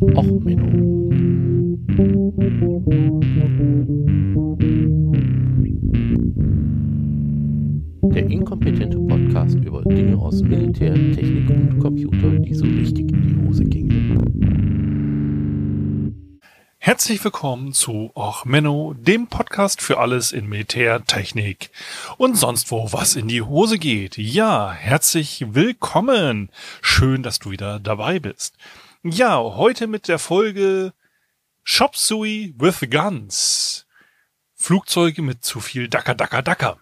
[0.00, 1.10] Och, Menno.
[8.14, 13.46] Der inkompetente Podcast über Dinge aus Militär, Technik und Computer, die so richtig in die
[13.46, 13.90] Hose gingen.
[16.78, 21.68] Herzlich willkommen zu Och Menno, dem Podcast für alles in Militär, Technik
[22.16, 24.16] und sonst wo was in die Hose geht.
[24.16, 26.48] Ja, herzlich willkommen.
[26.80, 28.56] Schön, dass du wieder dabei bist.
[29.02, 30.92] Ja, heute mit der Folge
[31.62, 33.86] Shop Sui with Guns.
[34.54, 36.78] Flugzeuge mit zu viel Dacker, Dacker, Dacker.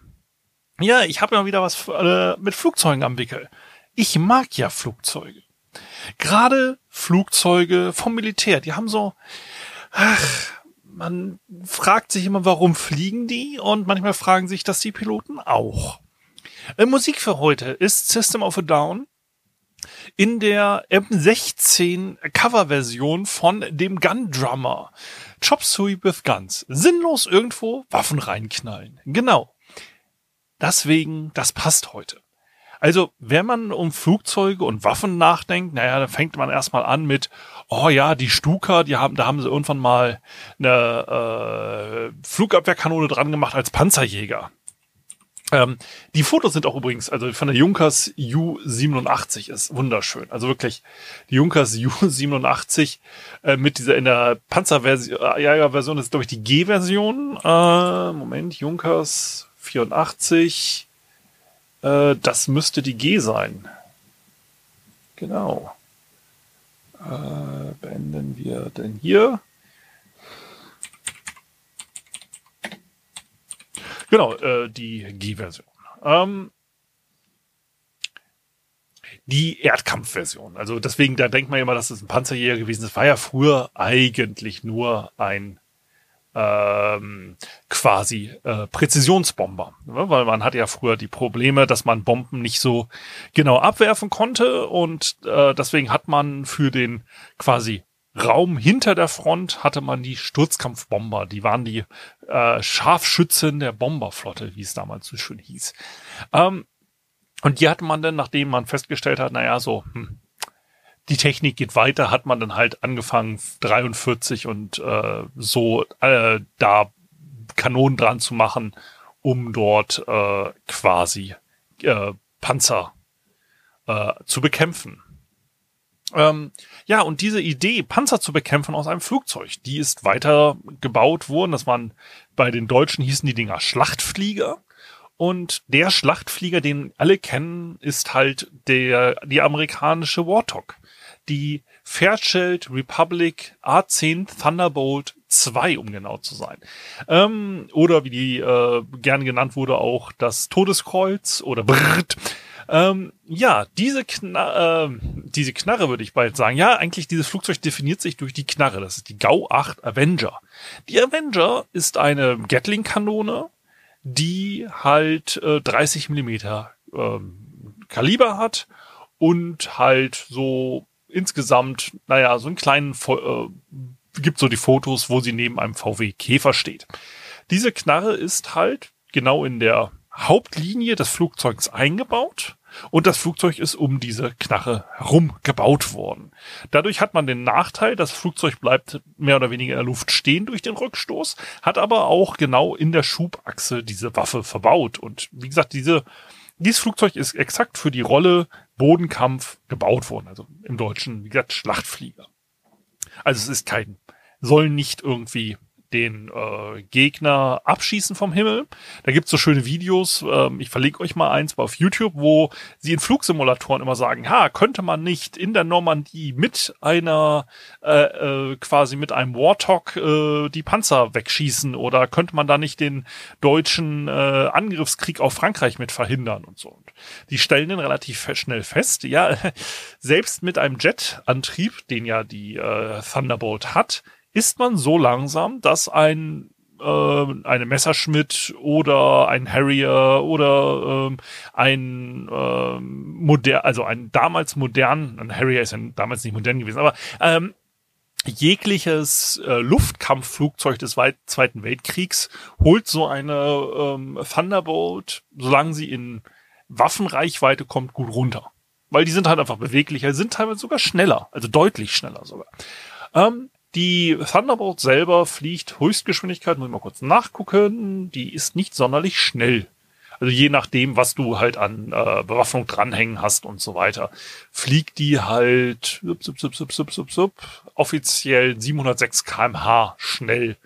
[0.81, 3.49] Ja, ich habe ja wieder was äh, mit Flugzeugen am Wickel.
[3.95, 5.43] Ich mag ja Flugzeuge.
[6.17, 9.13] Gerade Flugzeuge vom Militär, die haben so,
[9.91, 10.51] ach,
[10.83, 13.59] man fragt sich immer, warum fliegen die?
[13.59, 16.01] Und manchmal fragen sich das die Piloten auch.
[16.75, 19.07] Äh, Musik für heute ist System of a Down
[20.15, 24.91] in der M16 Coverversion von dem Gun Drummer.
[25.41, 26.65] Chop Suey with Guns.
[26.67, 28.99] Sinnlos irgendwo Waffen reinknallen.
[29.05, 29.53] Genau.
[30.61, 32.21] Deswegen, das passt heute.
[32.81, 37.29] Also, wenn man um Flugzeuge und Waffen nachdenkt, naja, dann fängt man erstmal an mit,
[37.67, 40.21] oh ja, die Stuka, die haben, da haben sie irgendwann mal
[40.57, 44.51] eine äh, Flugabwehrkanone dran gemacht als Panzerjäger.
[45.51, 45.77] Ähm,
[46.15, 50.29] die Fotos sind auch übrigens, also von der Junkers U87 ist wunderschön.
[50.29, 50.83] Also wirklich,
[51.29, 52.99] die Junkers U87
[53.43, 57.37] äh, mit dieser in der Panzerversion, äh, Version ist glaube ich die G-Version.
[57.43, 60.87] Äh, Moment, Junkers 84.
[61.81, 63.67] Äh, das müsste die G sein.
[65.15, 65.75] Genau.
[66.99, 69.39] Äh, beenden wir denn hier.
[74.09, 75.67] Genau, äh, die G-Version.
[76.03, 76.51] Ähm,
[79.25, 80.57] die Erdkampfversion.
[80.57, 82.95] Also deswegen, da denkt man immer, dass es ein Panzerjäger gewesen ist.
[82.95, 85.59] War ja früher eigentlich nur ein
[86.35, 87.37] ähm,
[87.69, 90.09] quasi äh, Präzisionsbomber, ne?
[90.09, 92.87] weil man hatte ja früher die Probleme, dass man Bomben nicht so
[93.33, 97.03] genau abwerfen konnte und äh, deswegen hat man für den
[97.39, 97.83] quasi
[98.23, 101.25] Raum hinter der Front hatte man die Sturzkampfbomber.
[101.25, 101.83] Die waren die
[102.27, 105.73] äh, Scharfschützen der Bomberflotte, wie es damals so schön hieß.
[106.33, 106.65] Ähm,
[107.41, 110.19] und die hatte man dann, nachdem man festgestellt hat, naja, so, hm,
[111.07, 116.91] die Technik geht weiter, hat man dann halt angefangen, 43 und äh, so äh, da
[117.55, 118.75] Kanonen dran zu machen,
[119.21, 121.35] um dort äh, quasi
[121.81, 122.93] äh, Panzer
[123.87, 125.01] äh, zu bekämpfen.
[126.15, 126.51] Ähm,
[126.85, 131.51] ja, und diese Idee, Panzer zu bekämpfen aus einem Flugzeug, die ist weiter gebaut worden.
[131.51, 131.93] Das waren
[132.35, 134.57] bei den Deutschen hießen die Dinger Schlachtflieger.
[135.17, 140.77] Und der Schlachtflieger, den alle kennen, ist halt der, die amerikanische Warthog.
[141.27, 146.57] Die Fairchild Republic A10 Thunderbolt 2, um genau zu sein.
[147.07, 152.15] Ähm, oder wie die äh, gern genannt wurde, auch das Todeskreuz oder Brrrt.
[152.71, 156.55] Ähm, ja, diese, Kna äh, diese Knarre würde ich bald sagen.
[156.55, 158.79] Ja, eigentlich dieses Flugzeug definiert sich durch die Knarre.
[158.79, 160.39] Das ist die GAU 8 Avenger.
[160.87, 163.49] Die Avenger ist eine Gatling-Kanone,
[164.03, 168.67] die halt äh, 30 Millimeter ähm, Kaliber hat
[169.17, 175.33] und halt so insgesamt, naja, so einen kleinen, äh, gibt so die Fotos, wo sie
[175.33, 176.85] neben einem VW Käfer steht.
[177.49, 182.57] Diese Knarre ist halt genau in der Hauptlinie des Flugzeugs eingebaut
[182.91, 186.31] und das Flugzeug ist um diese Knarre herum gebaut worden.
[186.71, 190.45] Dadurch hat man den Nachteil, das Flugzeug bleibt mehr oder weniger in der Luft stehen
[190.45, 194.99] durch den Rückstoß, hat aber auch genau in der Schubachse diese Waffe verbaut.
[194.99, 196.03] Und wie gesagt, diese,
[196.57, 198.47] dieses Flugzeug ist exakt für die Rolle
[198.77, 200.27] Bodenkampf gebaut worden.
[200.27, 202.27] Also im Deutschen, wie gesagt, Schlachtflieger.
[203.23, 203.97] Also es ist kein,
[204.41, 205.57] soll nicht irgendwie
[205.93, 208.67] den äh, Gegner abschießen vom Himmel.
[209.03, 212.93] Da gibt's so schöne Videos, ähm, ich verlinke euch mal eins auf YouTube, wo sie
[212.93, 217.47] in Flugsimulatoren immer sagen, ha, könnte man nicht in der Normandie mit einer,
[217.81, 222.79] äh, äh, quasi mit einem Warthog äh, die Panzer wegschießen oder könnte man da nicht
[222.79, 223.05] den
[223.41, 226.69] deutschen äh, Angriffskrieg auf Frankreich mit verhindern und so.
[226.69, 226.93] Und
[227.29, 229.37] die stellen den relativ schnell fest, ja,
[229.99, 234.03] selbst mit einem Jetantrieb, den ja die äh, Thunderbolt hat,
[234.33, 236.49] ist man so langsam, dass ein
[236.79, 241.17] äh, eine Messerschmitt oder ein Harrier oder ähm,
[241.53, 246.79] ein ähm, modern, also ein damals modern, ein Harrier ist ja damals nicht modern gewesen,
[246.79, 247.53] aber ähm,
[248.25, 252.29] jegliches äh, Luftkampfflugzeug des Weit Zweiten Weltkriegs
[252.61, 256.21] holt so eine ähm, Thunderbolt, solange sie in
[256.67, 258.51] Waffenreichweite kommt, gut runter.
[258.89, 262.47] Weil die sind halt einfach beweglicher, sind teilweise sogar schneller, also deutlich schneller sogar.
[263.13, 269.19] Ähm, die Thunderbolt selber fliegt Höchstgeschwindigkeit, muss ich mal kurz nachgucken, die ist nicht sonderlich
[269.19, 269.67] schnell.
[270.19, 274.11] Also je nachdem, was du halt an äh, Bewaffnung dranhängen hast und so weiter,
[274.51, 277.33] fliegt die halt sup, sup, sup, sup, sup, sup, sup,
[277.75, 280.57] offiziell 706 kmh schnell,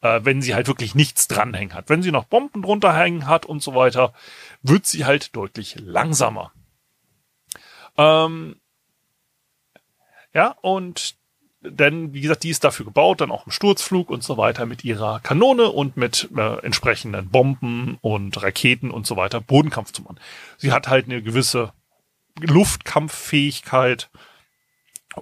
[0.00, 1.90] äh, wenn sie halt wirklich nichts dranhängen hat.
[1.90, 4.14] Wenn sie noch Bomben drunter hängen hat und so weiter,
[4.62, 6.52] wird sie halt deutlich langsamer.
[7.98, 8.56] Ähm,
[10.32, 11.16] ja, und
[11.62, 14.84] denn, wie gesagt, die ist dafür gebaut, dann auch im Sturzflug und so weiter mit
[14.84, 20.18] ihrer Kanone und mit äh, entsprechenden Bomben und Raketen und so weiter Bodenkampf zu machen.
[20.56, 21.72] Sie hat halt eine gewisse
[22.40, 24.10] Luftkampffähigkeit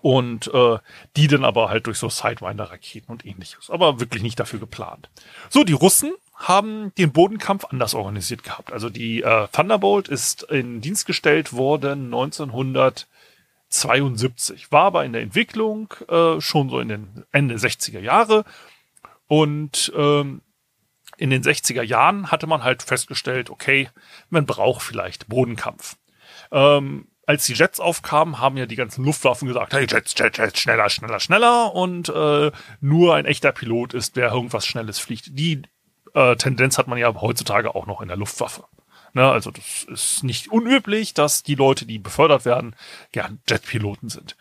[0.01, 0.79] und äh,
[1.17, 3.71] die dann aber halt durch so Sidewinder-Raketen und ähnliches.
[3.71, 5.11] Aber wirklich nicht dafür geplant.
[5.49, 8.73] So, die Russen haben den Bodenkampf anders organisiert gehabt.
[8.73, 13.09] Also die äh, Thunderbolt ist in Dienst gestellt worden 1900
[13.71, 18.45] 72, war aber in der Entwicklung äh, schon so in den Ende 60er Jahre
[19.27, 20.43] und ähm,
[21.17, 23.89] in den 60er Jahren hatte man halt festgestellt, okay,
[24.31, 25.97] man braucht vielleicht Bodenkampf.
[26.51, 30.59] Ähm, als die Jets aufkamen, haben ja die ganzen Luftwaffen gesagt, hey, Jets, Jets, Jets,
[30.59, 32.51] schneller, schneller, schneller und äh,
[32.81, 35.39] nur ein echter Pilot ist, wer irgendwas Schnelles fliegt.
[35.39, 35.63] Die
[36.15, 38.65] äh, Tendenz hat man ja heutzutage auch noch in der Luftwaffe.
[39.13, 42.77] Ne, also das ist nicht unüblich, dass die Leute, die befördert werden,
[43.13, 44.37] gern Jetpiloten sind.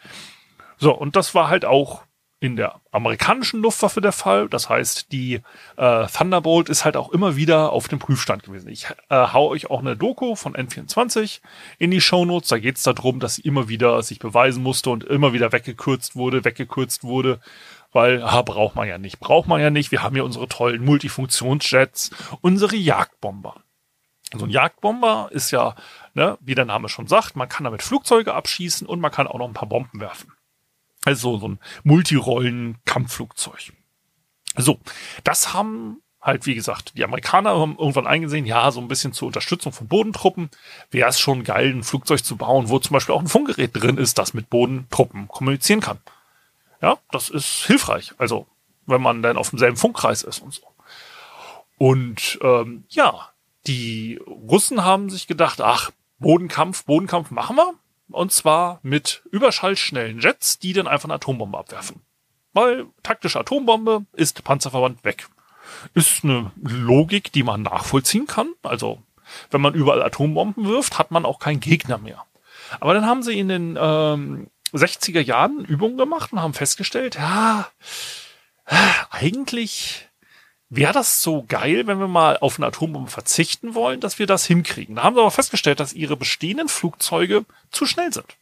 [0.78, 2.04] So, und das war halt auch
[2.42, 4.48] in der amerikanischen Luftwaffe der Fall.
[4.48, 5.42] Das heißt, die
[5.76, 8.70] äh, Thunderbolt ist halt auch immer wieder auf dem Prüfstand gewesen.
[8.70, 11.42] Ich äh, hau euch auch eine Doku von N24
[11.80, 12.50] in die Shownotes.
[12.50, 16.16] Da geht es darum, dass sie immer wieder sich beweisen musste und immer wieder weggekürzt
[16.16, 17.42] wurde, weggekürzt wurde.
[17.92, 19.92] Weil, ah, braucht man ja nicht, braucht man ja nicht.
[19.92, 22.12] Wir haben ja unsere tollen Multifunktionsjets,
[22.42, 23.56] unsere Jagdbomber.
[24.34, 25.76] So ein Jagdbomber ist ja,
[26.14, 29.40] ne, wie der Name schon sagt, man kann damit Flugzeuge abschießen und man kann auch
[29.40, 30.34] noch ein paar Bomben werfen.
[31.06, 33.74] Also so ein Multirollen-Kampfflugzeug.
[34.58, 34.80] So,
[35.24, 39.28] das haben halt, wie gesagt, die Amerikaner haben irgendwann eingesehen, ja, so ein bisschen zur
[39.28, 40.50] Unterstützung von Bodentruppen
[40.92, 43.98] wäre es schon geil, ein Flugzeug zu bauen, wo zum Beispiel auch ein Funkgerät drin
[43.98, 46.00] ist, das mit Bodentruppen kommunizieren kann.
[46.82, 48.14] Ja, das ist hilfreich.
[48.18, 48.48] Also,
[48.86, 50.64] wenn man dann auf demselben Funkkreis ist und so.
[51.78, 53.30] Und ähm, ja,
[53.68, 57.74] die Russen haben sich gedacht, ach, Bodenkampf, Bodenkampf machen wir.
[58.10, 62.02] Und zwar mit überschallschnellen Jets, die dann einfach eine Atombombe abwerfen.
[62.54, 65.28] Weil taktische Atombombe ist Panzerverband weg.
[65.94, 68.54] Ist eine Logik, die man nachvollziehen kann.
[68.64, 69.04] Also,
[69.52, 72.26] wenn man überall Atombomben wirft, hat man auch keinen Gegner mehr.
[72.80, 77.68] Aber dann haben sie in den ähm, 60er Jahren Übungen gemacht und haben festgestellt, ja,
[79.10, 80.09] eigentlich
[80.70, 84.46] wäre das so geil, wenn wir mal auf eine Atombombe verzichten wollen, dass wir das
[84.46, 84.96] hinkriegen.
[84.96, 88.38] Da haben sie aber festgestellt, dass ihre bestehenden Flugzeuge zu schnell sind.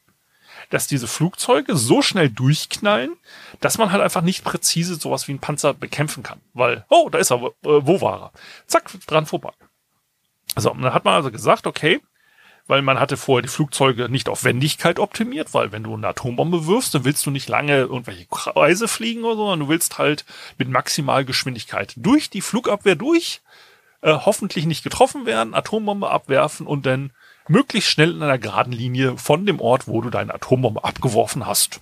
[0.70, 3.16] Dass diese Flugzeuge so schnell durchknallen,
[3.62, 6.42] dass man halt einfach nicht präzise sowas wie ein Panzer bekämpfen kann.
[6.54, 8.32] Weil, oh, da ist er, äh, wo war er?
[8.68, 9.54] Zack, dran vorbei.
[10.58, 12.02] So, und dann hat man also gesagt, okay,
[12.68, 16.68] weil man hatte vorher die Flugzeuge nicht auf Wendigkeit optimiert, weil wenn du eine Atombombe
[16.68, 20.26] wirfst, dann willst du nicht lange irgendwelche Kreise fliegen oder so, sondern du willst halt
[20.58, 23.42] mit Maximalgeschwindigkeit durch die Flugabwehr durch,
[24.02, 27.12] äh, hoffentlich nicht getroffen werden, Atombombe abwerfen und dann
[27.48, 31.80] möglichst schnell in einer geraden Linie von dem Ort, wo du deine Atombombe abgeworfen hast,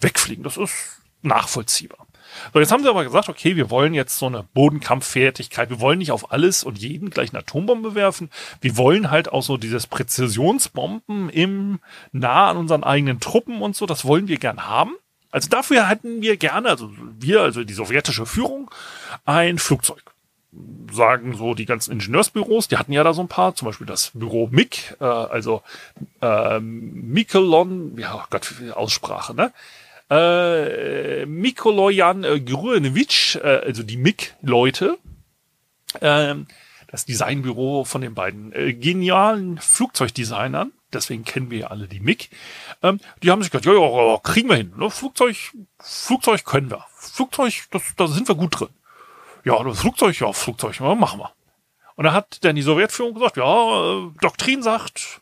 [0.00, 0.44] wegfliegen.
[0.44, 2.07] Das ist nachvollziehbar.
[2.52, 5.70] So, jetzt haben sie aber gesagt, okay, wir wollen jetzt so eine Bodenkampffertigkeit.
[5.70, 8.30] Wir wollen nicht auf alles und jeden gleich eine Atombombe werfen.
[8.60, 11.80] Wir wollen halt auch so dieses Präzisionsbomben im
[12.12, 13.86] nah an unseren eigenen Truppen und so.
[13.86, 14.94] Das wollen wir gern haben.
[15.30, 18.70] Also dafür hätten wir gerne, also wir, also die sowjetische Führung,
[19.26, 20.02] ein Flugzeug
[20.90, 24.12] sagen so die ganzen Ingenieursbüros, die hatten ja da so ein paar, zum Beispiel das
[24.14, 25.62] Büro MIG, äh, also
[26.22, 29.52] äh, Mikelon, ja oh Gott, Aussprache, ne?
[30.10, 34.98] Äh, Mikolojan äh, Grunewitsch, äh, also die MIG-Leute,
[36.00, 36.34] äh,
[36.90, 42.30] das Designbüro von den beiden äh, genialen Flugzeugdesignern, deswegen kennen wir ja alle die MIG,
[42.82, 44.72] ähm, die haben sich gedacht, ja, ja, ja kriegen wir hin.
[44.76, 44.90] Ne?
[44.90, 45.36] Flugzeug,
[45.78, 46.84] Flugzeug können wir.
[46.96, 48.68] Flugzeug, das, da sind wir gut drin.
[49.44, 51.32] Ja, das Flugzeug, ja, Flugzeug, machen wir.
[51.96, 55.20] Und da hat dann die Sowjetführung gesagt, ja, äh, Doktrin sagt,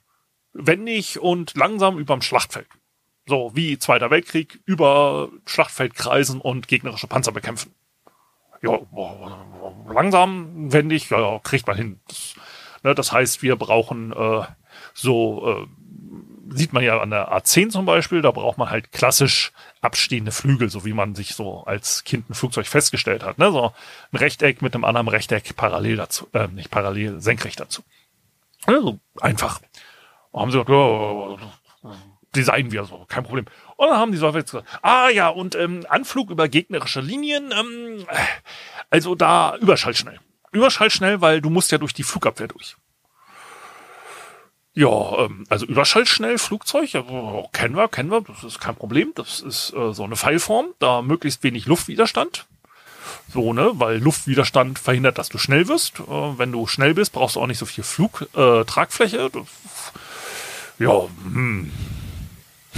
[0.53, 2.69] wendig und langsam überm Schlachtfeld.
[3.27, 7.75] So wie Zweiter Weltkrieg über Schlachtfeld kreisen und gegnerische Panzer bekämpfen.
[8.63, 8.79] Ja,
[9.93, 12.01] langsam, wendig, ja, kriegt man hin.
[12.09, 12.35] Das,
[12.83, 14.43] ne, das heißt, wir brauchen äh,
[14.95, 19.53] so, äh, sieht man ja an der A10 zum Beispiel, da braucht man halt klassisch
[19.81, 23.39] abstehende Flügel, so wie man sich so als Kind ein Flugzeug festgestellt hat.
[23.39, 23.51] Ne?
[23.51, 23.73] So
[24.13, 27.83] ein Rechteck mit einem anderen Rechteck parallel dazu, äh, nicht parallel, senkrecht dazu.
[28.67, 29.61] Also einfach.
[30.33, 31.93] Haben sie gesagt, ja,
[32.37, 33.47] designen wir so, kein Problem.
[33.77, 38.07] Und dann haben die Sowjets gesagt, ah ja, und ähm, Anflug über gegnerische Linien, ähm,
[38.91, 40.21] also da überschallschnell.
[40.53, 42.77] Überschallschnell, weil du musst ja durch die Flugabwehr durch.
[44.79, 47.03] Ja, ähm, also Überschallschnell Flugzeug, ja,
[47.53, 49.13] kennen wir, kennen wir, das ist kein Problem.
[49.15, 52.47] Das ist äh, so eine Pfeilform, da möglichst wenig Luftwiderstand.
[53.33, 56.01] So, ne, weil Luftwiderstand verhindert, dass du schnell wirst.
[56.01, 58.65] Äh, wenn du schnell bist, brauchst du auch nicht so viel Flug, äh.
[60.79, 61.73] Ja, hm.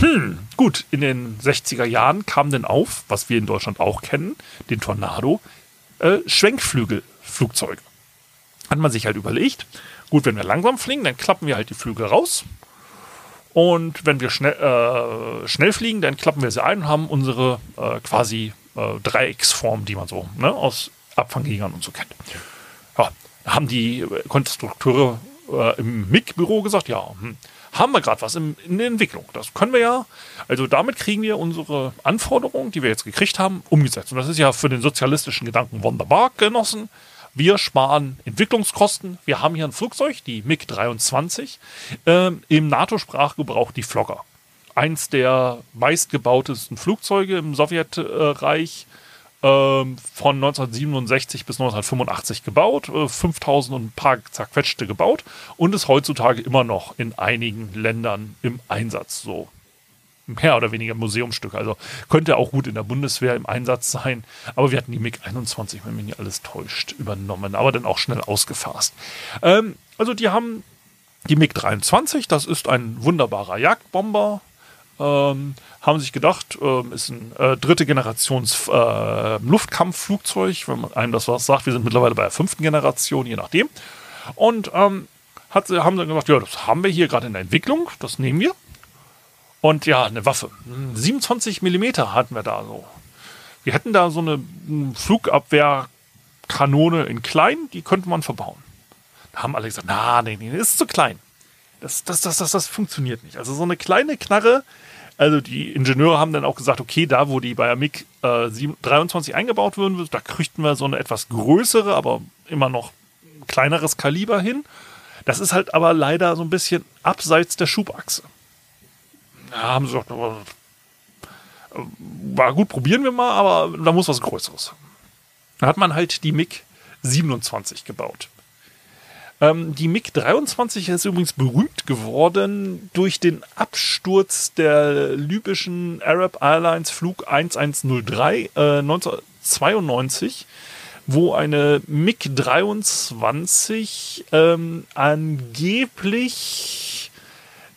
[0.01, 4.37] Hm, gut, in den 60er Jahren kam denn auf, was wir in Deutschland auch kennen,
[4.71, 5.41] den Tornado,
[5.99, 7.81] äh, Schwenkflügelflugzeuge.
[8.71, 9.67] Hat man sich halt überlegt,
[10.11, 12.45] Gut, wenn wir langsam fliegen, dann klappen wir halt die Flügel raus.
[13.53, 17.61] Und wenn wir schnell, äh, schnell fliegen, dann klappen wir sie ein und haben unsere
[17.77, 22.15] äh, quasi äh, Dreiecksform, die man so ne, aus Abfangjägern und so kennt.
[22.97, 23.11] Ja,
[23.45, 25.19] haben die Konstrukteure
[25.53, 27.37] äh, im MIG-Büro gesagt, ja, hm,
[27.73, 29.25] haben wir gerade was in, in der Entwicklung.
[29.33, 30.07] Das können wir ja.
[30.49, 34.13] Also damit kriegen wir unsere Anforderungen, die wir jetzt gekriegt haben, umgesetzt.
[34.13, 36.89] Und das ist ja für den sozialistischen Gedanken wunderbar genossen.
[37.35, 39.19] Wir sparen Entwicklungskosten.
[39.25, 41.59] Wir haben hier ein Flugzeug, die MiG-23,
[42.07, 44.25] äh, im NATO-Sprachgebrauch die Flogger.
[44.75, 48.87] Eins der meistgebautesten Flugzeuge im Sowjetreich.
[48.89, 49.08] Äh,
[49.41, 49.97] von
[50.37, 55.25] 1967 bis 1985 gebaut, äh, 5000 und ein paar zerquetschte gebaut
[55.57, 59.23] und ist heutzutage immer noch in einigen Ländern im Einsatz.
[59.23, 59.49] So
[60.29, 61.55] mehr oder weniger Museumstück.
[61.55, 61.77] Also
[62.09, 64.25] könnte auch gut in der Bundeswehr im Einsatz sein.
[64.57, 68.21] Aber wir hatten die MiG-21, wenn mich nicht alles täuscht, übernommen, aber dann auch schnell
[68.21, 68.95] ausgefasst.
[69.43, 70.63] Ähm, also die haben
[71.29, 74.41] die MiG-23, das ist ein wunderbarer Jagdbomber.
[75.01, 81.13] Ähm, haben sich gedacht, ähm, ist ein äh, dritte Generations äh, Luftkampfflugzeug, wenn man einem
[81.13, 81.67] das was sagt.
[81.67, 83.69] Wir sind mittlerweile bei der fünften Generation, je nachdem.
[84.35, 85.09] Und ähm,
[85.51, 88.41] hat, haben dann gesagt, ja, das haben wir hier gerade in der Entwicklung, das nehmen
[88.41, 88.53] wir.
[89.61, 90.51] Und ja, eine Waffe.
[90.95, 92.85] 27 Millimeter hatten wir da so.
[93.65, 94.41] Wir hätten da so eine
[94.95, 98.63] Flugabwehrkanone in klein, die könnte man verbauen.
[99.33, 101.19] Da haben alle gesagt, na, nee, nee, ist zu klein.
[101.81, 103.37] Das, das, das, das, das funktioniert nicht.
[103.37, 104.65] Also so eine kleine Knarre,
[105.19, 108.49] also die Ingenieure haben dann auch gesagt, okay, da wo die bei MiG äh,
[108.83, 112.93] 23 eingebaut würden, da kriegten wir so eine etwas größere, aber immer noch
[113.49, 114.65] kleineres Kaliber hin.
[115.25, 118.23] Das ist halt aber leider so ein bisschen abseits der Schubachse.
[119.51, 120.13] Ja, haben sie gesagt,
[121.99, 124.73] war gut, probieren wir mal, aber da muss was Größeres.
[125.59, 126.63] Da hat man halt die MiG
[127.03, 128.29] 27 gebaut.
[129.41, 136.91] Ähm, die MiG 23 ist übrigens berühmt geworden durch den Absturz der libyschen Arab Airlines
[136.91, 140.47] Flug 1103 äh, 1992
[141.11, 146.79] wo eine MiG 23 ähm, angeblich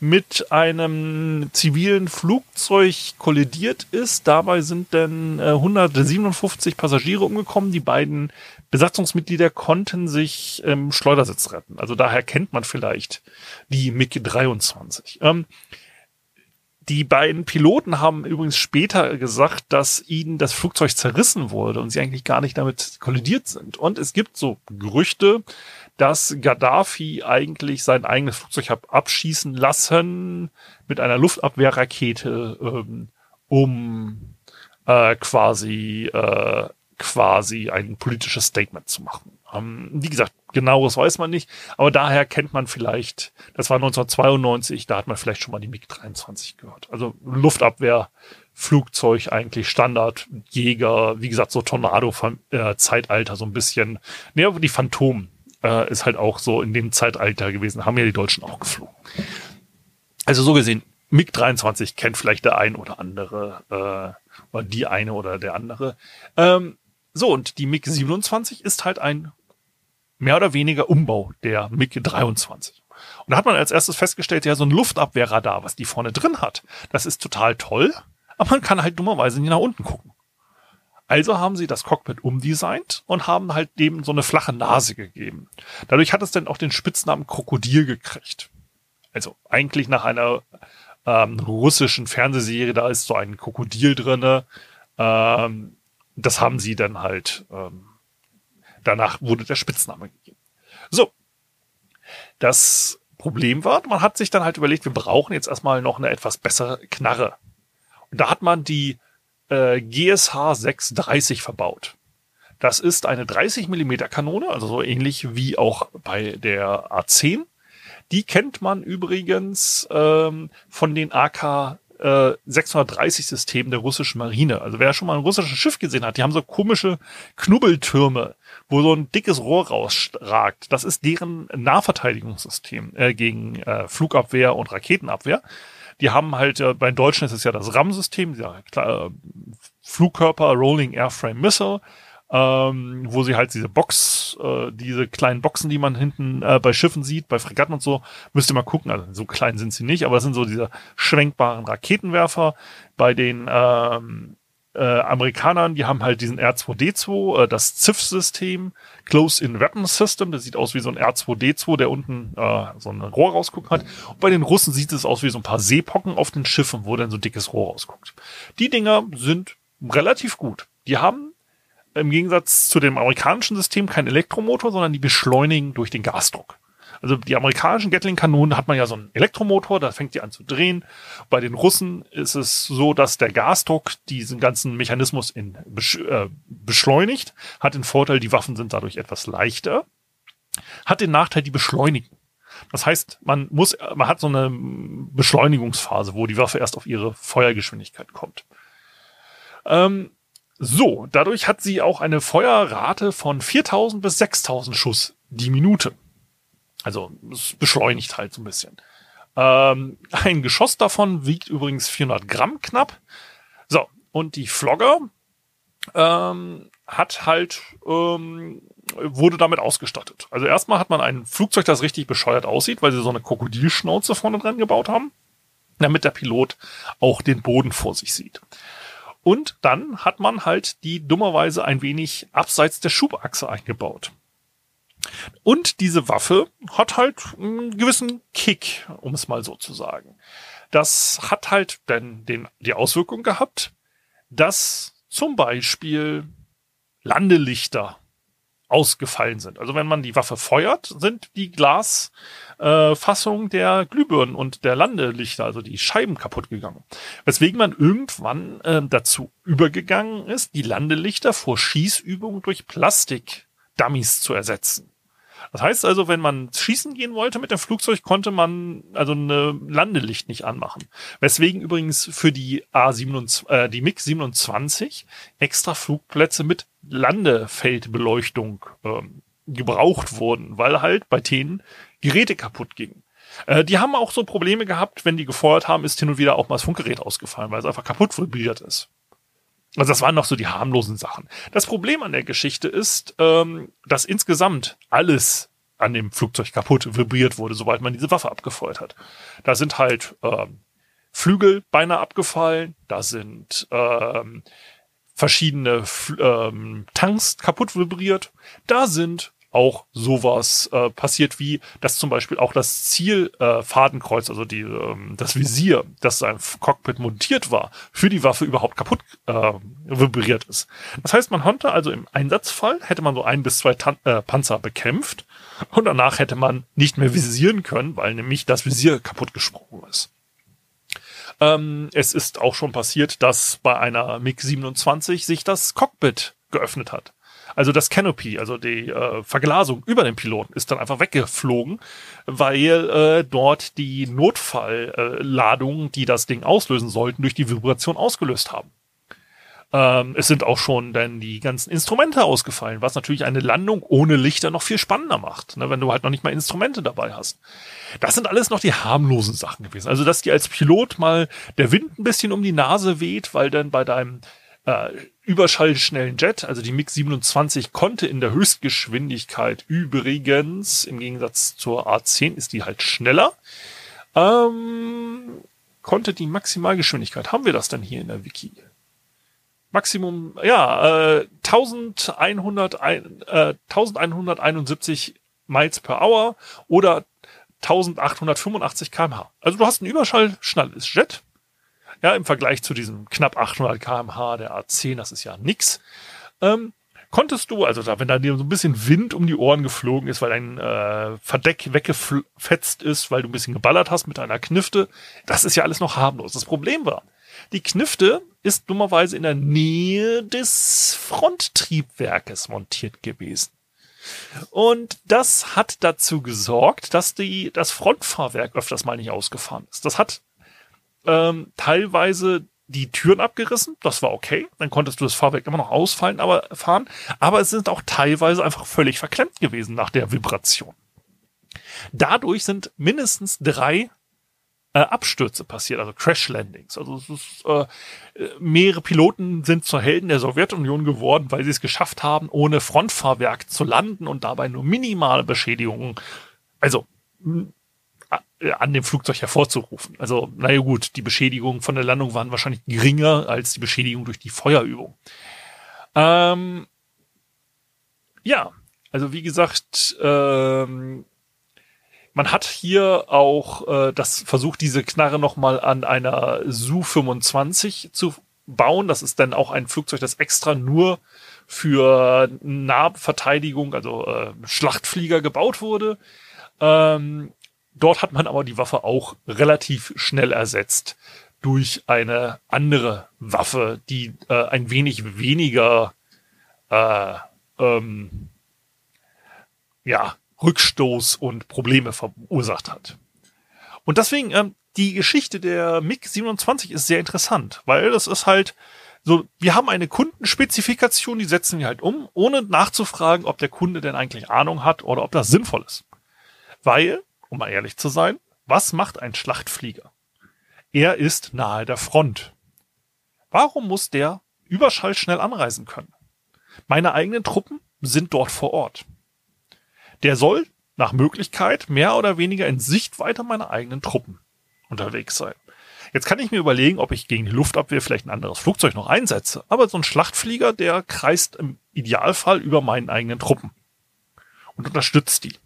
[0.01, 4.27] mit einem zivilen Flugzeug kollidiert ist.
[4.27, 7.72] Dabei sind dann äh, 157 Passagiere umgekommen.
[7.72, 8.34] Die beiden
[8.72, 11.78] Besatzungsmitglieder konnten sich im ähm, Schleudersitz retten.
[11.78, 13.22] Also daher kennt man vielleicht
[13.68, 15.22] die MiG-23.
[15.22, 15.46] Ähm,
[16.90, 22.00] die beiden Piloten haben übrigens später gesagt, dass ihnen das Flugzeug zerrissen wurde und sie
[22.00, 23.78] eigentlich gar nicht damit kollidiert sind.
[23.78, 25.44] Und es gibt so Gerüchte,
[25.98, 30.50] dass Gaddafi eigentlich sein eigenes Flugzeug hat abschießen lassen
[30.88, 33.10] mit einer Luftabwehrrakete, ähm,
[33.48, 34.36] um
[34.88, 36.70] äh, quasi äh,
[37.01, 39.39] quasi ein politisches Statement zu machen.
[39.51, 44.86] Ähm, wie gesagt, genaues weiß man nicht, aber daher kennt man vielleicht, das war 1992,
[44.86, 46.88] da hat man vielleicht schon mal die MiG-23 gehört.
[46.91, 48.10] Also Luftabwehr,
[48.53, 53.98] Flugzeug eigentlich Standard, Jäger, wie gesagt, so Tornado-Zeitalter, so ein bisschen,
[54.36, 55.29] ne, die Phantom
[55.63, 58.96] äh, ist halt auch so in dem Zeitalter gewesen, haben ja die Deutschen auch geflogen.
[60.25, 65.38] Also so gesehen, MiG-23 kennt vielleicht der ein oder andere, äh, oder die eine oder
[65.39, 65.98] der andere.
[66.38, 66.77] Ähm,
[67.13, 69.32] so, und die MiG-27 ist halt ein
[70.18, 72.74] mehr oder weniger Umbau der MiG-23.
[73.25, 76.41] Und da hat man als erstes festgestellt, ja, so ein Luftabwehrradar, was die vorne drin
[76.41, 77.94] hat, das ist total toll,
[78.38, 80.12] aber man kann halt dummerweise nicht nach unten gucken.
[81.08, 85.50] Also haben sie das Cockpit umdesignt und haben halt dem so eine flache Nase gegeben.
[85.89, 88.50] Dadurch hat es dann auch den Spitznamen Krokodil gekriegt.
[89.12, 90.41] Also eigentlich nach einer
[91.06, 94.46] ähm, russischen Fernsehserie, da ist so ein Krokodil drinne.
[94.98, 95.75] Ähm,
[96.25, 97.86] das haben sie dann halt, ähm,
[98.84, 100.38] danach wurde der Spitzname gegeben.
[100.90, 101.12] So.
[102.40, 106.10] Das Problem war, man hat sich dann halt überlegt, wir brauchen jetzt erstmal noch eine
[106.10, 107.36] etwas bessere Knarre.
[108.10, 108.98] Und da hat man die
[109.50, 111.96] äh, GSH 630 verbaut.
[112.60, 117.46] Das ist eine 30 Millimeter Kanone, also so ähnlich wie auch bei der A10.
[118.12, 124.62] Die kennt man übrigens ähm, von den AK äh, 630 Systemen der russischen Marine.
[124.62, 126.98] Also wer schon mal ein russisches Schiff gesehen hat, die haben so komische
[127.36, 128.36] Knubbeltürme,
[128.70, 130.72] wo so ein dickes Rohr rausragt.
[130.72, 135.41] Das ist deren Nahverteidigungssystem äh, gegen äh, Flugabwehr und Raketenabwehr.
[136.01, 138.36] Die haben halt, äh, bei den Deutschen ist es ja das RAM-System,
[138.72, 139.10] klar, äh,
[139.81, 141.81] Flugkörper Rolling Airframe Missile
[142.31, 146.71] ähm, wo sie halt diese Box, äh, diese kleinen Boxen, die man hinten äh, bei
[146.71, 148.01] Schiffen sieht, bei Fregatten und so,
[148.33, 148.89] müsst ihr mal gucken.
[148.89, 152.55] Also so klein sind sie nicht, aber das sind so diese schwenkbaren Raketenwerfer.
[152.95, 154.38] Bei den ähm,
[154.73, 158.71] äh, Amerikanern, die haben halt diesen R2D2, äh, das CIF-System,
[159.03, 163.01] Close-in Weapon System, das sieht aus wie so ein R2D2, der unten äh, so ein
[163.01, 163.85] Rohr rausgucken hat.
[164.07, 166.85] Und bei den Russen sieht es aus wie so ein paar Seepocken auf den Schiffen,
[166.85, 168.13] wo dann so dickes Rohr rausguckt.
[168.59, 170.67] Die Dinger sind relativ gut.
[170.88, 171.30] Die haben
[171.93, 176.57] im Gegensatz zu dem amerikanischen System kein Elektromotor, sondern die beschleunigen durch den Gasdruck.
[177.01, 180.43] Also die amerikanischen Gatling-Kanonen hat man ja so einen Elektromotor, da fängt die an zu
[180.43, 180.86] drehen.
[181.29, 187.33] Bei den Russen ist es so, dass der Gasdruck diesen ganzen Mechanismus in äh, beschleunigt,
[187.60, 189.86] hat den Vorteil, die Waffen sind dadurch etwas leichter,
[190.86, 192.17] hat den Nachteil, die beschleunigen.
[192.71, 197.13] Das heißt, man muss, man hat so eine Beschleunigungsphase, wo die Waffe erst auf ihre
[197.13, 198.45] Feuergeschwindigkeit kommt.
[199.65, 200.12] Ähm,
[200.63, 205.94] so, dadurch hat sie auch eine Feuerrate von 4000 bis 6000 Schuss die Minute.
[206.84, 208.77] Also es beschleunigt halt so ein bisschen.
[209.36, 213.00] Ähm, ein Geschoss davon wiegt übrigens 400 Gramm knapp.
[213.70, 215.00] So, und die Flogger
[215.96, 218.62] ähm, hat halt ähm,
[218.96, 220.27] wurde damit ausgestattet.
[220.30, 224.13] Also erstmal hat man ein Flugzeug, das richtig bescheuert aussieht, weil sie so eine Krokodilschnauze
[224.13, 225.12] vorne dran gebaut haben,
[225.80, 226.56] damit der Pilot
[227.00, 228.41] auch den Boden vor sich sieht.
[229.24, 234.12] Und dann hat man halt die dummerweise ein wenig abseits der Schubachse eingebaut.
[235.44, 240.18] Und diese Waffe hat halt einen gewissen Kick, um es mal so zu sagen.
[240.70, 243.74] Das hat halt dann den, die Auswirkung gehabt,
[244.30, 246.28] dass zum Beispiel
[247.04, 248.00] Landelichter
[248.72, 249.60] ausgefallen sind.
[249.60, 255.44] Also wenn man die Waffe feuert, sind die Glasfassungen äh, der Glühbirnen und der Landelichter,
[255.44, 256.84] also die Scheiben kaputt gegangen.
[257.25, 264.92] Weswegen man irgendwann äh, dazu übergegangen ist, die Landelichter vor Schießübungen durch Plastik-Dummies zu ersetzen.
[265.51, 269.60] Das heißt also, wenn man schießen gehen wollte mit dem Flugzeug, konnte man also eine
[269.68, 270.84] Landelicht nicht anmachen.
[271.20, 275.06] Weswegen übrigens für die A27, äh, die MiG 27
[275.40, 281.64] extra Flugplätze mit Landefeldbeleuchtung ähm, gebraucht wurden, weil halt bei denen
[282.01, 283.04] Geräte kaputt gingen.
[283.48, 286.38] Äh, die haben auch so Probleme gehabt, wenn die gefeuert haben, ist hin und wieder
[286.38, 288.90] auch mal das Funkgerät ausgefallen, weil es einfach kaputt vibriert ist.
[289.77, 291.29] Also das waren noch so die harmlosen Sachen.
[291.51, 297.38] Das Problem an der Geschichte ist, ähm, dass insgesamt alles an dem Flugzeug kaputt vibriert
[297.38, 298.96] wurde, sobald man diese Waffe abgefeuert hat.
[299.44, 300.60] Da sind halt ähm,
[301.12, 304.44] Flügel beinahe abgefallen, da sind ähm,
[305.16, 305.84] verschiedene
[306.20, 308.31] ähm, Tanks kaputt vibriert,
[308.68, 314.46] da sind auch sowas äh, passiert wie, dass zum Beispiel auch das Zielfadenkreuz, äh, also
[314.46, 319.53] die, ähm, das Visier, das sein Cockpit montiert war, für die Waffe überhaupt kaputt äh,
[319.85, 320.68] vibriert ist.
[321.03, 324.22] Das heißt, man konnte also im Einsatzfall, hätte man so ein bis zwei Tan äh,
[324.22, 325.25] Panzer bekämpft
[325.72, 330.11] und danach hätte man nicht mehr visieren können, weil nämlich das Visier kaputt gesprungen ist.
[331.42, 337.14] Ähm, es ist auch schon passiert, dass bei einer MiG-27 sich das Cockpit geöffnet hat.
[337.55, 341.79] Also das Canopy, also die äh, Verglasung über dem Piloten ist dann einfach weggeflogen,
[342.25, 348.51] weil äh, dort die Notfallladungen, äh, die das Ding auslösen sollten, durch die Vibration ausgelöst
[348.51, 348.72] haben.
[349.74, 354.18] Ähm, es sind auch schon dann die ganzen Instrumente ausgefallen, was natürlich eine Landung ohne
[354.18, 357.40] Lichter noch viel spannender macht, ne, wenn du halt noch nicht mal Instrumente dabei hast.
[358.01, 359.87] Das sind alles noch die harmlosen Sachen gewesen.
[359.87, 363.50] Also, dass dir als Pilot mal der Wind ein bisschen um die Nase weht, weil
[363.50, 364.20] dann bei deinem
[364.66, 364.90] äh,
[365.24, 372.53] überschallschnellen Jet, also die MiG-27 konnte in der Höchstgeschwindigkeit übrigens, im Gegensatz zur A10 ist
[372.53, 373.34] die halt schneller,
[374.16, 375.42] ähm,
[375.81, 378.51] konnte die Maximalgeschwindigkeit, haben wir das denn hier in der Wiki?
[379.72, 385.16] Maximum, ja, äh, 1100, äh, 1171
[385.48, 386.36] Miles per Hour
[386.68, 387.05] oder
[387.62, 389.29] 1885 kmh.
[389.40, 391.22] Also du hast ein überschallschnelles Jet,
[392.01, 395.79] ja, im Vergleich zu diesem knapp 800 kmh der A10, das ist ja nix.
[396.42, 396.74] Ähm,
[397.11, 400.09] konntest du, also da, wenn da dir so ein bisschen Wind um die Ohren geflogen
[400.09, 404.40] ist, weil dein äh, Verdeck weggefetzt ist, weil du ein bisschen geballert hast mit einer
[404.40, 404.87] Knifte,
[405.25, 406.33] das ist ja alles noch harmlos.
[406.33, 407.03] Das Problem war,
[407.51, 413.51] die Knifte ist dummerweise in der Nähe des Fronttriebwerkes montiert gewesen.
[414.50, 419.85] Und das hat dazu gesorgt, dass die, das Frontfahrwerk öfters mal nicht ausgefahren ist.
[419.85, 420.22] Das hat
[421.05, 425.72] ähm, teilweise die Türen abgerissen, das war okay, dann konntest du das Fahrwerk immer noch
[425.72, 430.74] ausfallen, aber fahren, aber es sind auch teilweise einfach völlig verklemmt gewesen nach der Vibration.
[431.92, 433.90] Dadurch sind mindestens drei
[434.74, 436.77] äh, Abstürze passiert, also Crash Landings.
[436.77, 437.66] Also ist, äh,
[438.40, 443.50] mehrere Piloten sind zur Helden der Sowjetunion geworden, weil sie es geschafft haben, ohne Frontfahrwerk
[443.50, 445.96] zu landen und dabei nur minimale Beschädigungen,
[446.61, 446.87] also
[448.59, 449.95] an dem Flugzeug hervorzurufen.
[450.00, 454.19] Also, naja gut, die Beschädigungen von der Landung waren wahrscheinlich geringer als die Beschädigung durch
[454.19, 454.97] die Feuerübung.
[455.95, 456.67] Ähm,
[458.24, 458.51] ja,
[458.91, 461.05] also wie gesagt, ähm,
[462.13, 468.13] man hat hier auch äh, das versucht, diese Knarre nochmal an einer Su-25 zu
[468.47, 468.87] bauen.
[468.87, 471.00] Das ist dann auch ein Flugzeug, das extra nur
[471.47, 475.97] für Nahverteidigung, also äh, Schlachtflieger gebaut wurde.
[476.59, 477.33] Ähm,
[477.74, 480.98] dort hat man aber die Waffe auch relativ schnell ersetzt
[481.42, 485.94] durch eine andere Waffe, die äh, ein wenig weniger
[486.70, 487.16] äh,
[487.57, 488.29] ähm,
[489.84, 492.98] ja, Rückstoß und Probleme verursacht hat.
[493.86, 498.55] Und deswegen, ähm, die Geschichte der MiG 27 ist sehr interessant, weil das ist halt
[499.03, 503.81] so, wir haben eine Kundenspezifikation, die setzen wir halt um, ohne nachzufragen, ob der Kunde
[503.81, 505.84] denn eigentlich Ahnung hat oder ob das sinnvoll ist.
[506.64, 509.91] Weil, um mal ehrlich zu sein, was macht ein Schlachtflieger?
[510.74, 512.35] Er ist nahe der Front.
[513.31, 515.94] Warum muss der überschallschnell anreisen können?
[516.67, 518.85] Meine eigenen Truppen sind dort vor Ort.
[520.03, 524.20] Der soll nach Möglichkeit mehr oder weniger in Sichtweite meiner eigenen Truppen
[524.70, 525.33] unterwegs sein.
[525.94, 528.87] Jetzt kann ich mir überlegen, ob ich gegen die Luftabwehr vielleicht ein anderes Flugzeug noch
[528.87, 529.46] einsetze.
[529.48, 533.51] Aber so ein Schlachtflieger, der kreist im Idealfall über meinen eigenen Truppen
[534.55, 535.37] und unterstützt die.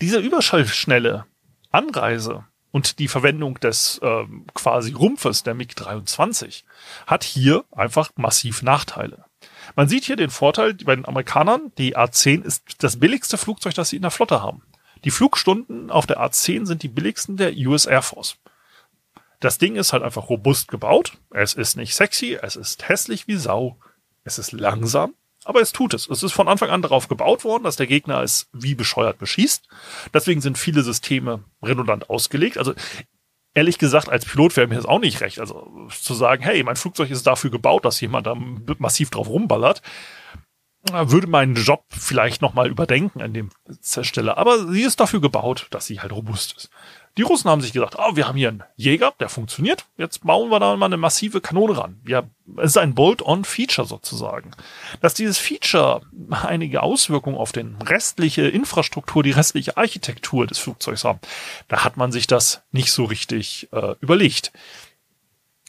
[0.00, 1.26] Diese überschallschnelle
[1.70, 6.64] Anreise und die Verwendung des ähm, quasi Rumpfes der MiG-23
[7.06, 9.24] hat hier einfach massiv Nachteile.
[9.76, 11.72] Man sieht hier den Vorteil bei den Amerikanern.
[11.78, 14.62] Die A-10 ist das billigste Flugzeug, das sie in der Flotte haben.
[15.04, 18.36] Die Flugstunden auf der A-10 sind die billigsten der US Air Force.
[19.40, 21.14] Das Ding ist halt einfach robust gebaut.
[21.30, 23.78] Es ist nicht sexy, es ist hässlich wie Sau,
[24.22, 26.08] es ist langsam, aber es tut es.
[26.08, 29.68] Es ist von Anfang an darauf gebaut worden, dass der Gegner es wie bescheuert beschießt.
[30.12, 32.58] Deswegen sind viele Systeme redundant ausgelegt.
[32.58, 32.74] Also
[33.54, 35.40] ehrlich gesagt, als Pilot wäre mir das auch nicht recht.
[35.40, 38.36] Also zu sagen, hey, mein Flugzeug ist dafür gebaut, dass jemand da
[38.78, 39.82] massiv drauf rumballert,
[40.90, 43.50] würde meinen Job vielleicht nochmal überdenken an dem
[43.82, 44.36] Stelle.
[44.38, 46.70] Aber sie ist dafür gebaut, dass sie halt robust ist.
[47.16, 49.84] Die Russen haben sich gesagt, oh, wir haben hier einen Jäger, der funktioniert.
[49.96, 52.00] Jetzt bauen wir da mal eine massive Kanone ran.
[52.06, 52.22] Ja,
[52.56, 54.52] es ist ein Bolt-on-Feature sozusagen.
[55.00, 61.20] Dass dieses Feature einige Auswirkungen auf den restliche Infrastruktur, die restliche Architektur des Flugzeugs haben,
[61.68, 64.52] da hat man sich das nicht so richtig äh, überlegt.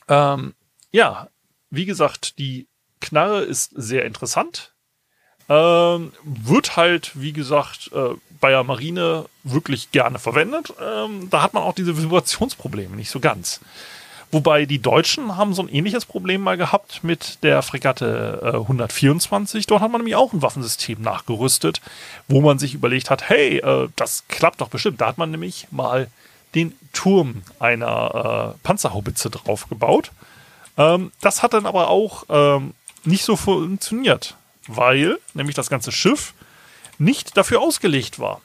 [0.08, 0.54] Ähm,
[0.91, 1.30] ja,
[1.71, 2.67] wie gesagt, die
[2.99, 4.73] Knarre ist sehr interessant.
[5.52, 10.74] Ähm, wird halt, wie gesagt, äh, bei der Marine wirklich gerne verwendet.
[10.82, 13.60] Ähm, da hat man auch diese Vibrationsprobleme nicht so ganz.
[14.32, 19.68] Wobei die Deutschen haben so ein ähnliches Problem mal gehabt mit der Fregatte äh, 124.
[19.68, 21.82] Dort hat man nämlich auch ein Waffensystem nachgerüstet,
[22.30, 25.02] wo man sich überlegt hat, hey, äh, das klappt doch bestimmt.
[25.02, 26.08] Da hat man nämlich mal
[26.56, 30.12] den Turm einer äh, Panzerhaubitze draufgebaut.
[30.78, 34.38] Ähm, das hat dann aber auch ähm, nicht so funktioniert
[34.75, 36.34] weil nämlich das ganze Schiff
[36.97, 38.41] nicht dafür ausgelegt war,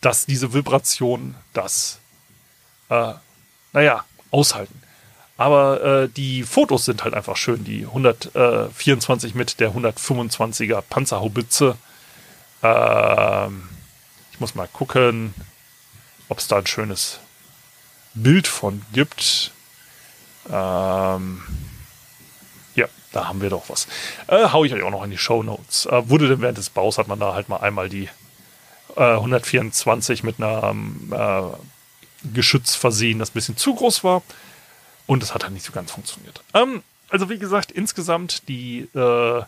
[0.00, 2.00] dass diese Vibrationen das,
[2.88, 3.14] äh,
[3.72, 4.82] naja, aushalten.
[5.36, 7.64] Aber äh, die Fotos sind halt einfach schön.
[7.64, 11.76] Die 124 mit der 125er Panzerhaubitze.
[12.62, 13.68] Ähm,
[14.32, 15.34] ich muss mal gucken,
[16.28, 17.20] ob es da ein schönes
[18.14, 19.52] Bild von gibt.
[20.50, 21.42] Ähm,
[23.12, 23.88] da haben wir doch was.
[24.26, 25.86] Äh, hau ich euch auch noch in die Show Notes.
[25.86, 28.08] Äh, wurde denn während des Baus hat man da halt mal einmal die
[28.96, 31.42] äh, 124 mit einem äh,
[32.34, 34.22] Geschütz versehen, das ein bisschen zu groß war.
[35.06, 36.42] Und es hat halt nicht so ganz funktioniert.
[36.54, 39.42] Ähm, also wie gesagt, insgesamt die äh,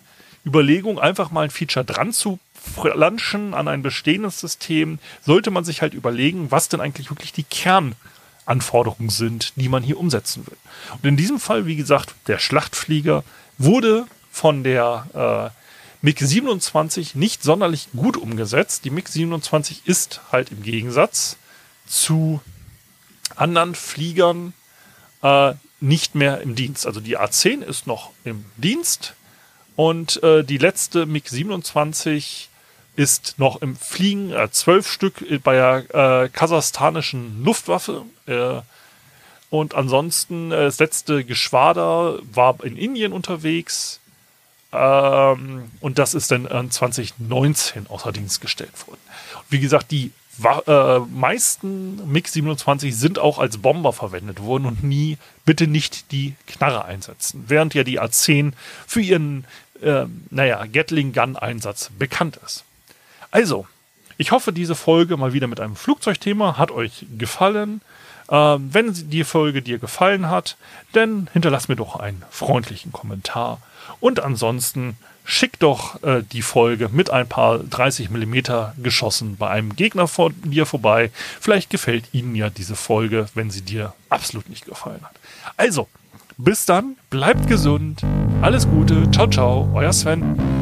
[0.46, 5.82] Überlegung, einfach mal ein Feature dran zu flanschen an ein bestehendes System, sollte man sich
[5.82, 7.44] halt überlegen, was denn eigentlich wirklich die
[8.48, 10.56] Kernanforderungen sind, die man hier umsetzen will.
[10.94, 13.22] Und in diesem Fall, wie gesagt, der Schlachtflieger
[13.58, 18.86] wurde von der äh, MiG 27 nicht sonderlich gut umgesetzt.
[18.86, 21.36] Die MiG 27 ist halt im Gegensatz
[21.86, 22.40] zu
[23.36, 24.54] anderen Fliegern
[25.22, 26.86] äh, nicht mehr im Dienst.
[26.86, 29.14] Also die A10 ist noch im Dienst
[29.76, 32.48] und äh, die letzte MiG 27
[32.98, 38.02] ist noch im Fliegen, äh, zwölf Stück bei der äh, kasachstanischen Luftwaffe.
[38.26, 38.60] Äh,
[39.50, 44.00] und ansonsten äh, das letzte Geschwader war in Indien unterwegs.
[44.72, 49.00] Ähm, und das ist dann 2019 außer Dienst gestellt worden.
[49.48, 50.10] Wie gesagt, die
[50.66, 56.84] äh, meisten MiG-27 sind auch als Bomber verwendet worden und nie bitte nicht die Knarre
[56.84, 57.44] einsetzen.
[57.46, 58.54] Während ja die A-10
[58.88, 59.44] für ihren,
[59.82, 62.64] äh, naja, Gatling-Gun-Einsatz bekannt ist.
[63.30, 63.66] Also,
[64.16, 67.80] ich hoffe, diese Folge mal wieder mit einem Flugzeugthema hat euch gefallen.
[68.30, 70.56] Ähm, wenn die Folge dir gefallen hat,
[70.92, 73.60] dann hinterlass mir doch einen freundlichen Kommentar.
[74.00, 78.38] Und ansonsten schick doch äh, die Folge mit ein paar 30 mm
[78.82, 81.10] Geschossen bei einem Gegner von dir vorbei.
[81.40, 85.14] Vielleicht gefällt Ihnen ja diese Folge, wenn sie dir absolut nicht gefallen hat.
[85.56, 85.86] Also,
[86.38, 88.02] bis dann, bleibt gesund,
[88.40, 90.57] alles Gute, ciao, ciao, euer Sven.